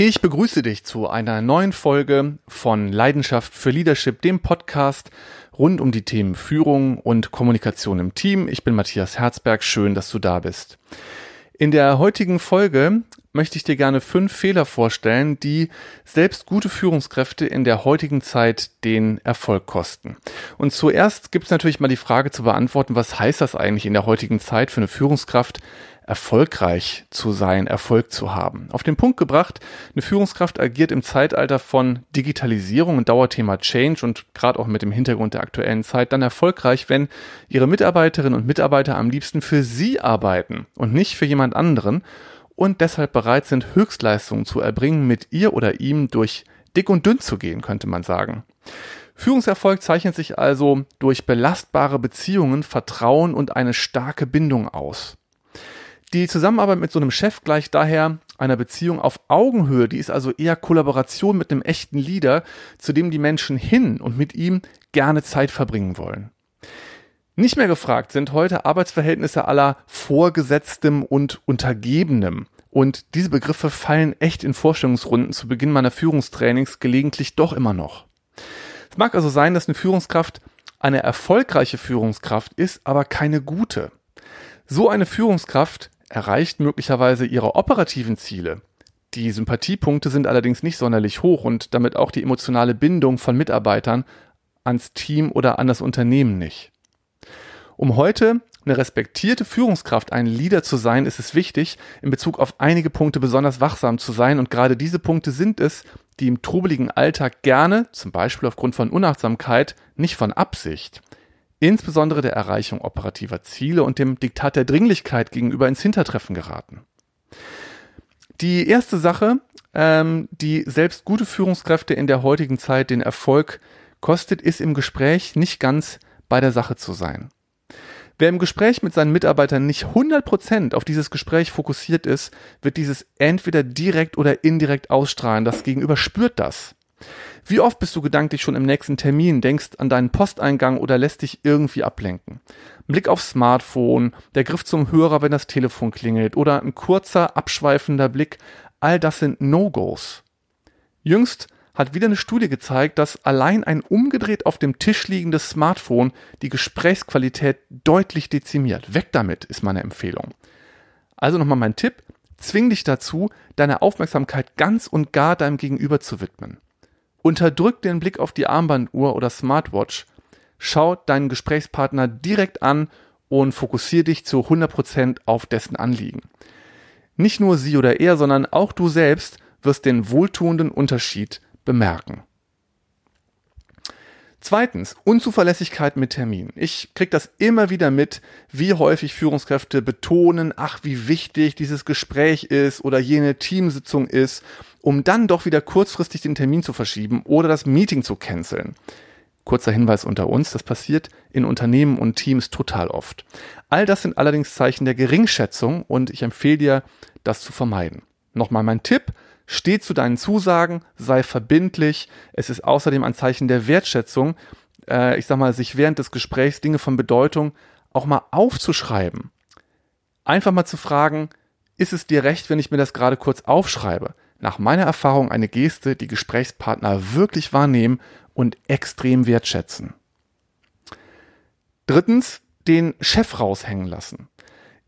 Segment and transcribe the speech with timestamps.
[0.00, 5.10] Ich begrüße dich zu einer neuen Folge von Leidenschaft für Leadership, dem Podcast
[5.58, 8.46] rund um die Themen Führung und Kommunikation im Team.
[8.46, 10.78] Ich bin Matthias Herzberg, schön, dass du da bist.
[11.58, 15.68] In der heutigen Folge möchte ich dir gerne fünf Fehler vorstellen, die
[16.04, 20.16] selbst gute Führungskräfte in der heutigen Zeit den Erfolg kosten.
[20.58, 23.94] Und zuerst gibt es natürlich mal die Frage zu beantworten, was heißt das eigentlich in
[23.94, 25.58] der heutigen Zeit für eine Führungskraft,
[26.08, 28.68] erfolgreich zu sein, Erfolg zu haben.
[28.72, 29.60] Auf den Punkt gebracht,
[29.94, 34.90] eine Führungskraft agiert im Zeitalter von Digitalisierung und Dauerthema Change und gerade auch mit dem
[34.90, 37.08] Hintergrund der aktuellen Zeit dann erfolgreich, wenn
[37.48, 42.02] ihre Mitarbeiterinnen und Mitarbeiter am liebsten für sie arbeiten und nicht für jemand anderen
[42.56, 46.44] und deshalb bereit sind, Höchstleistungen zu erbringen, mit ihr oder ihm durch
[46.74, 48.44] dick und dünn zu gehen, könnte man sagen.
[49.14, 55.18] Führungserfolg zeichnet sich also durch belastbare Beziehungen, Vertrauen und eine starke Bindung aus.
[56.14, 60.30] Die Zusammenarbeit mit so einem Chef gleicht daher einer Beziehung auf Augenhöhe, die ist also
[60.32, 62.44] eher Kollaboration mit einem echten Leader,
[62.78, 66.30] zu dem die Menschen hin und mit ihm gerne Zeit verbringen wollen.
[67.36, 72.46] Nicht mehr gefragt sind heute Arbeitsverhältnisse aller Vorgesetztem und Untergebenem.
[72.70, 78.06] Und diese Begriffe fallen echt in Vorstellungsrunden zu Beginn meiner Führungstrainings gelegentlich doch immer noch.
[78.90, 80.40] Es mag also sein, dass eine Führungskraft
[80.78, 83.92] eine erfolgreiche Führungskraft ist, aber keine gute.
[84.66, 88.62] So eine Führungskraft erreicht möglicherweise ihre operativen Ziele.
[89.14, 94.04] Die Sympathiepunkte sind allerdings nicht sonderlich hoch und damit auch die emotionale Bindung von Mitarbeitern
[94.64, 96.72] ans Team oder an das Unternehmen nicht.
[97.76, 102.60] Um heute eine respektierte Führungskraft, ein Leader zu sein, ist es wichtig, in Bezug auf
[102.60, 104.38] einige Punkte besonders wachsam zu sein.
[104.38, 105.84] Und gerade diese Punkte sind es,
[106.20, 111.00] die im trubeligen Alltag gerne, zum Beispiel aufgrund von Unachtsamkeit, nicht von Absicht,
[111.60, 116.82] insbesondere der Erreichung operativer Ziele und dem Diktat der Dringlichkeit gegenüber ins Hintertreffen geraten.
[118.40, 119.40] Die erste Sache,
[119.74, 123.60] ähm, die selbst gute Führungskräfte in der heutigen Zeit den Erfolg
[124.00, 125.98] kostet, ist im Gespräch nicht ganz
[126.28, 127.30] bei der Sache zu sein.
[128.18, 132.32] Wer im Gespräch mit seinen Mitarbeitern nicht 100% auf dieses Gespräch fokussiert ist,
[132.62, 135.44] wird dieses entweder direkt oder indirekt ausstrahlen.
[135.44, 136.74] Das Gegenüber spürt das.
[137.44, 141.22] Wie oft bist du gedanklich schon im nächsten Termin, denkst an deinen Posteingang oder lässt
[141.22, 142.40] dich irgendwie ablenken?
[142.86, 148.08] Blick aufs Smartphone, der Griff zum Hörer, wenn das Telefon klingelt oder ein kurzer, abschweifender
[148.08, 148.38] Blick,
[148.80, 150.22] all das sind No-Gos.
[151.02, 156.12] Jüngst hat wieder eine Studie gezeigt, dass allein ein umgedreht auf dem Tisch liegendes Smartphone
[156.42, 158.94] die Gesprächsqualität deutlich dezimiert.
[158.94, 160.34] Weg damit ist meine Empfehlung.
[161.16, 162.02] Also nochmal mein Tipp,
[162.36, 166.58] zwing dich dazu, deine Aufmerksamkeit ganz und gar deinem Gegenüber zu widmen.
[167.28, 170.06] Unterdrück den Blick auf die Armbanduhr oder Smartwatch,
[170.56, 172.88] schau deinen Gesprächspartner direkt an
[173.28, 176.22] und fokussiere dich zu 100% auf dessen Anliegen.
[177.18, 182.22] Nicht nur sie oder er, sondern auch du selbst wirst den wohltuenden Unterschied bemerken.
[184.40, 186.48] Zweitens, Unzuverlässigkeit mit Termin.
[186.54, 192.44] Ich krieg das immer wieder mit, wie häufig Führungskräfte betonen, ach, wie wichtig dieses Gespräch
[192.44, 194.42] ist oder jene Teamsitzung ist,
[194.80, 198.74] um dann doch wieder kurzfristig den Termin zu verschieben oder das Meeting zu canceln.
[199.44, 203.24] Kurzer Hinweis unter uns, das passiert in Unternehmen und Teams total oft.
[203.70, 206.82] All das sind allerdings Zeichen der Geringschätzung und ich empfehle dir,
[207.24, 208.02] das zu vermeiden.
[208.34, 209.12] Nochmal mein Tipp,
[209.50, 212.10] Steh zu deinen Zusagen, sei verbindlich.
[212.34, 214.36] Es ist außerdem ein Zeichen der Wertschätzung,
[214.86, 217.52] äh, ich sag mal, sich während des Gesprächs Dinge von Bedeutung
[217.94, 219.30] auch mal aufzuschreiben.
[220.22, 221.30] Einfach mal zu fragen,
[221.78, 224.14] ist es dir recht, wenn ich mir das gerade kurz aufschreibe?
[224.40, 228.00] Nach meiner Erfahrung eine Geste, die Gesprächspartner wirklich wahrnehmen
[228.34, 229.94] und extrem wertschätzen.
[231.86, 234.28] Drittens, den Chef raushängen lassen.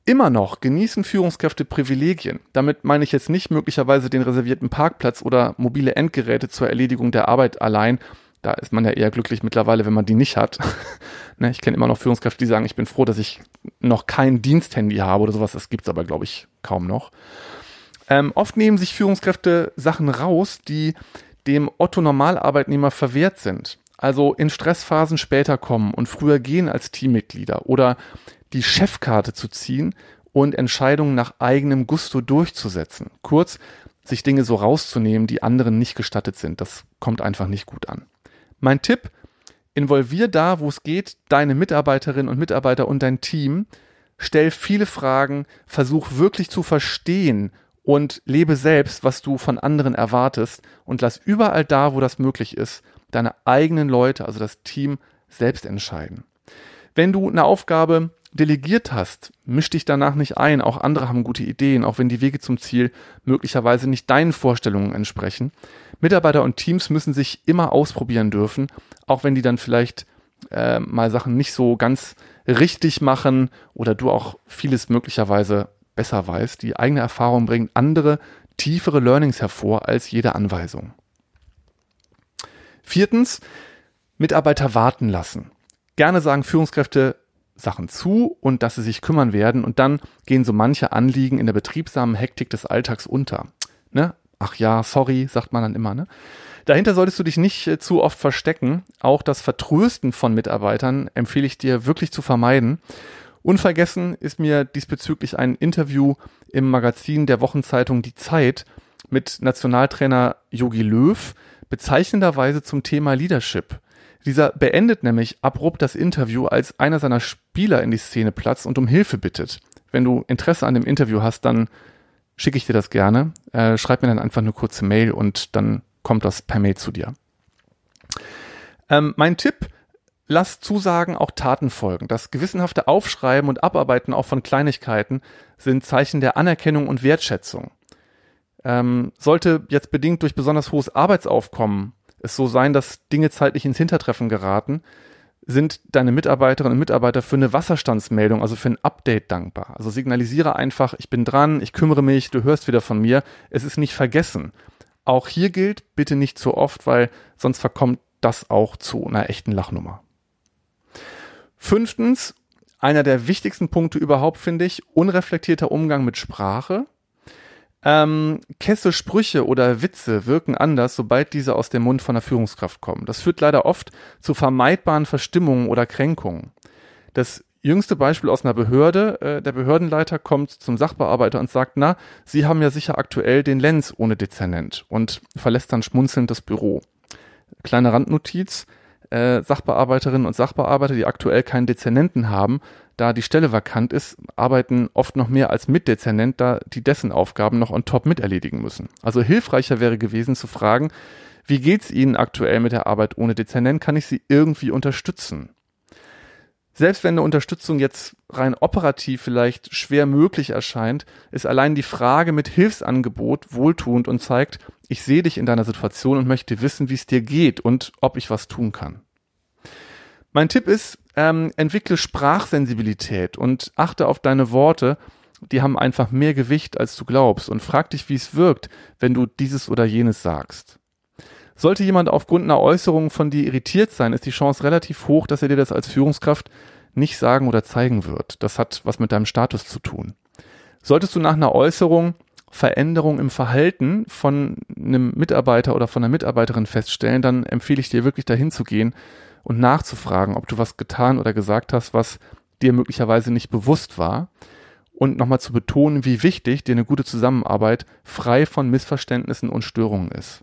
[0.04, 2.40] Immer noch genießen Führungskräfte Privilegien.
[2.52, 7.28] Damit meine ich jetzt nicht möglicherweise den reservierten Parkplatz oder mobile Endgeräte zur Erledigung der
[7.28, 7.98] Arbeit allein.
[8.42, 10.58] Da ist man ja eher glücklich mittlerweile, wenn man die nicht hat.
[11.38, 13.40] ne, ich kenne immer noch Führungskräfte, die sagen, ich bin froh, dass ich
[13.80, 15.52] noch kein Diensthandy habe oder sowas.
[15.52, 17.10] Das gibt's aber, glaube ich, kaum noch.
[18.10, 20.94] Ähm, oft nehmen sich Führungskräfte Sachen raus, die
[21.46, 23.78] dem Otto-Normalarbeitnehmer verwehrt sind.
[23.96, 27.96] Also in Stressphasen später kommen und früher gehen als Teammitglieder oder
[28.52, 29.94] die Chefkarte zu ziehen
[30.32, 33.10] und Entscheidungen nach eigenem Gusto durchzusetzen.
[33.22, 33.58] Kurz,
[34.02, 36.60] sich Dinge so rauszunehmen, die anderen nicht gestattet sind.
[36.60, 38.06] Das kommt einfach nicht gut an.
[38.58, 39.10] Mein Tipp,
[39.74, 43.66] involvier da, wo es geht, deine Mitarbeiterinnen und Mitarbeiter und dein Team.
[44.18, 50.62] Stell viele Fragen, versuch wirklich zu verstehen und lebe selbst, was du von anderen erwartest
[50.84, 54.98] und lass überall da, wo das möglich ist, deine eigenen Leute, also das Team,
[55.28, 56.24] selbst entscheiden.
[56.94, 60.60] Wenn du eine Aufgabe delegiert hast, misch dich danach nicht ein.
[60.60, 62.92] Auch andere haben gute Ideen, auch wenn die Wege zum Ziel
[63.24, 65.52] möglicherweise nicht deinen Vorstellungen entsprechen.
[66.00, 68.68] Mitarbeiter und Teams müssen sich immer ausprobieren dürfen,
[69.06, 70.06] auch wenn die dann vielleicht
[70.50, 72.14] äh, mal Sachen nicht so ganz
[72.46, 76.62] richtig machen oder du auch vieles möglicherweise besser weißt.
[76.62, 78.18] Die eigene Erfahrung bringt andere,
[78.56, 80.92] tiefere Learnings hervor als jede Anweisung.
[82.82, 83.40] Viertens,
[84.18, 85.50] Mitarbeiter warten lassen.
[85.96, 87.16] Gerne sagen Führungskräfte
[87.54, 91.46] Sachen zu und dass sie sich kümmern werden und dann gehen so manche Anliegen in
[91.46, 93.46] der betriebsamen Hektik des Alltags unter.
[93.90, 94.14] Ne?
[94.38, 95.94] Ach ja, sorry, sagt man dann immer.
[95.94, 96.06] Ne?
[96.64, 98.84] Dahinter solltest du dich nicht äh, zu oft verstecken.
[99.00, 102.78] Auch das Vertrösten von Mitarbeitern empfehle ich dir wirklich zu vermeiden.
[103.42, 106.14] Unvergessen ist mir diesbezüglich ein Interview
[106.52, 108.64] im Magazin der Wochenzeitung Die Zeit
[109.08, 111.34] mit Nationaltrainer Yogi Löw,
[111.68, 113.80] bezeichnenderweise zum Thema Leadership.
[114.26, 118.76] Dieser beendet nämlich abrupt das Interview, als einer seiner Spieler in die Szene platzt und
[118.76, 119.60] um Hilfe bittet.
[119.90, 121.68] Wenn du Interesse an dem Interview hast, dann
[122.36, 123.32] schicke ich dir das gerne.
[123.52, 126.92] Äh, schreib mir dann einfach eine kurze Mail und dann kommt das per Mail zu
[126.92, 127.14] dir.
[128.88, 129.68] Ähm, mein Tipp,
[130.30, 132.06] lass Zusagen auch Taten folgen.
[132.06, 135.22] Das gewissenhafte Aufschreiben und Abarbeiten auch von Kleinigkeiten
[135.58, 137.72] sind Zeichen der Anerkennung und Wertschätzung.
[138.62, 143.78] Ähm, sollte jetzt bedingt durch besonders hohes Arbeitsaufkommen es so sein, dass Dinge zeitlich ins
[143.78, 144.82] Hintertreffen geraten,
[145.46, 149.74] sind deine Mitarbeiterinnen und Mitarbeiter für eine Wasserstandsmeldung, also für ein Update dankbar.
[149.78, 153.64] Also signalisiere einfach, ich bin dran, ich kümmere mich, du hörst wieder von mir, es
[153.64, 154.52] ist nicht vergessen.
[155.04, 159.50] Auch hier gilt, bitte nicht zu oft, weil sonst verkommt das auch zu einer echten
[159.50, 160.02] Lachnummer.
[161.62, 162.34] Fünftens,
[162.78, 166.86] einer der wichtigsten Punkte überhaupt finde ich, unreflektierter Umgang mit Sprache.
[167.84, 172.80] Ähm, kesse Sprüche oder Witze wirken anders, sobald diese aus dem Mund von der Führungskraft
[172.80, 173.04] kommen.
[173.04, 176.52] Das führt leider oft zu vermeidbaren Verstimmungen oder Kränkungen.
[177.12, 181.96] Das jüngste Beispiel aus einer Behörde, äh, der Behördenleiter kommt zum Sachbearbeiter und sagt, na,
[182.24, 186.80] Sie haben ja sicher aktuell den Lenz ohne Dezernent und verlässt dann schmunzelnd das Büro.
[187.62, 188.66] Kleine Randnotiz,
[189.10, 192.60] äh, Sachbearbeiterinnen und Sachbearbeiter, die aktuell keinen Dezernenten haben,
[192.96, 197.58] da die Stelle vakant ist, arbeiten oft noch mehr als Mitdezernent, da die dessen Aufgaben
[197.58, 198.88] noch on top miterledigen müssen.
[199.02, 200.90] Also hilfreicher wäre gewesen zu fragen,
[201.46, 203.80] wie geht's Ihnen aktuell mit der Arbeit ohne Dezernent?
[203.80, 205.50] Kann ich Sie irgendwie unterstützen?
[206.80, 212.32] Selbst wenn eine Unterstützung jetzt rein operativ vielleicht schwer möglich erscheint, ist allein die Frage
[212.32, 216.94] mit Hilfsangebot wohltuend und zeigt, ich sehe dich in deiner Situation und möchte wissen, wie
[216.94, 219.02] es dir geht und ob ich was tun kann.
[220.32, 224.96] Mein Tipp ist, ähm, entwickle Sprachsensibilität und achte auf deine Worte.
[225.52, 229.12] Die haben einfach mehr Gewicht, als du glaubst und frag dich, wie es wirkt, wenn
[229.12, 230.80] du dieses oder jenes sagst.
[231.60, 235.42] Sollte jemand aufgrund einer Äußerung von dir irritiert sein, ist die Chance relativ hoch, dass
[235.42, 236.50] er dir das als Führungskraft
[236.94, 238.42] nicht sagen oder zeigen wird.
[238.42, 240.14] Das hat was mit deinem Status zu tun.
[240.82, 242.14] Solltest du nach einer Äußerung
[242.50, 248.04] Veränderung im Verhalten von einem Mitarbeiter oder von einer Mitarbeiterin feststellen, dann empfehle ich dir
[248.04, 248.94] wirklich dahin zu gehen
[249.42, 252.20] und nachzufragen, ob du was getan oder gesagt hast, was
[252.62, 254.30] dir möglicherweise nicht bewusst war
[254.92, 260.10] und nochmal zu betonen, wie wichtig dir eine gute Zusammenarbeit frei von Missverständnissen und Störungen
[260.10, 260.42] ist.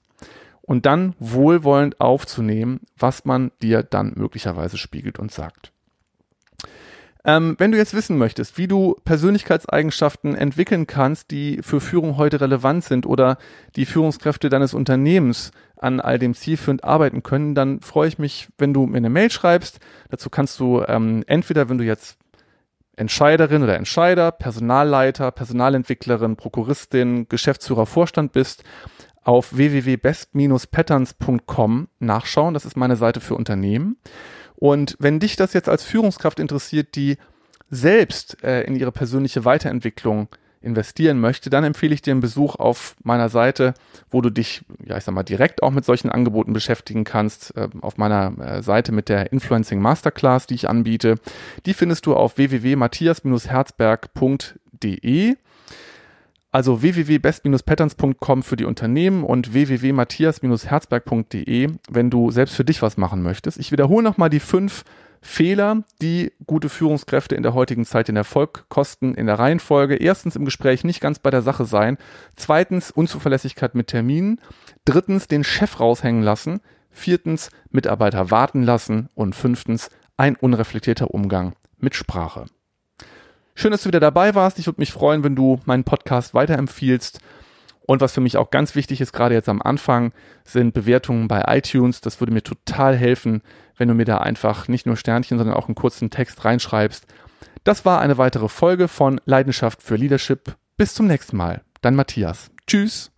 [0.68, 5.72] Und dann wohlwollend aufzunehmen, was man dir dann möglicherweise spiegelt und sagt.
[7.28, 12.40] Ähm, wenn du jetzt wissen möchtest, wie du Persönlichkeitseigenschaften entwickeln kannst, die für Führung heute
[12.40, 13.38] relevant sind oder
[13.76, 18.74] die Führungskräfte deines Unternehmens an all dem zielführend arbeiten können, dann freue ich mich, wenn
[18.74, 19.80] du mir eine Mail schreibst.
[20.10, 22.18] Dazu kannst du ähm, entweder, wenn du jetzt
[22.96, 28.64] Entscheiderin oder Entscheider, Personalleiter, Personalentwicklerin, Prokuristin, Geschäftsführer, Vorstand bist,
[29.28, 32.54] auf www.best-patterns.com nachschauen.
[32.54, 33.98] Das ist meine Seite für Unternehmen.
[34.56, 37.18] Und wenn dich das jetzt als Führungskraft interessiert, die
[37.70, 40.30] selbst äh, in ihre persönliche Weiterentwicklung
[40.62, 43.74] investieren möchte, dann empfehle ich dir einen Besuch auf meiner Seite,
[44.10, 47.54] wo du dich, ja, ich sag mal, direkt auch mit solchen Angeboten beschäftigen kannst.
[47.58, 51.16] Äh, auf meiner äh, Seite mit der Influencing Masterclass, die ich anbiete.
[51.66, 55.36] Die findest du auf www.matthias-herzberg.de
[56.52, 63.60] also www.best-patterns.com für die Unternehmen und www.matthias-herzberg.de, wenn du selbst für dich was machen möchtest.
[63.60, 64.84] Ich wiederhole nochmal die fünf
[65.22, 69.96] Fehler, die gute Führungskräfte in der heutigen Zeit den Erfolg kosten in der Reihenfolge.
[69.96, 71.98] Erstens im Gespräch nicht ganz bei der Sache sein.
[72.36, 74.40] Zweitens Unzuverlässigkeit mit Terminen.
[74.86, 76.62] Drittens den Chef raushängen lassen.
[76.90, 79.10] Viertens Mitarbeiter warten lassen.
[79.16, 82.46] Und fünftens ein unreflektierter Umgang mit Sprache.
[83.60, 84.60] Schön, dass du wieder dabei warst.
[84.60, 87.20] Ich würde mich freuen, wenn du meinen Podcast weiterempfiehlst.
[87.88, 90.12] Und was für mich auch ganz wichtig ist, gerade jetzt am Anfang,
[90.44, 92.00] sind Bewertungen bei iTunes.
[92.00, 93.42] Das würde mir total helfen,
[93.76, 97.08] wenn du mir da einfach nicht nur Sternchen, sondern auch einen kurzen Text reinschreibst.
[97.64, 100.56] Das war eine weitere Folge von Leidenschaft für Leadership.
[100.78, 101.64] Bis zum nächsten Mal.
[101.82, 102.52] Dein Matthias.
[102.68, 103.12] Tschüss.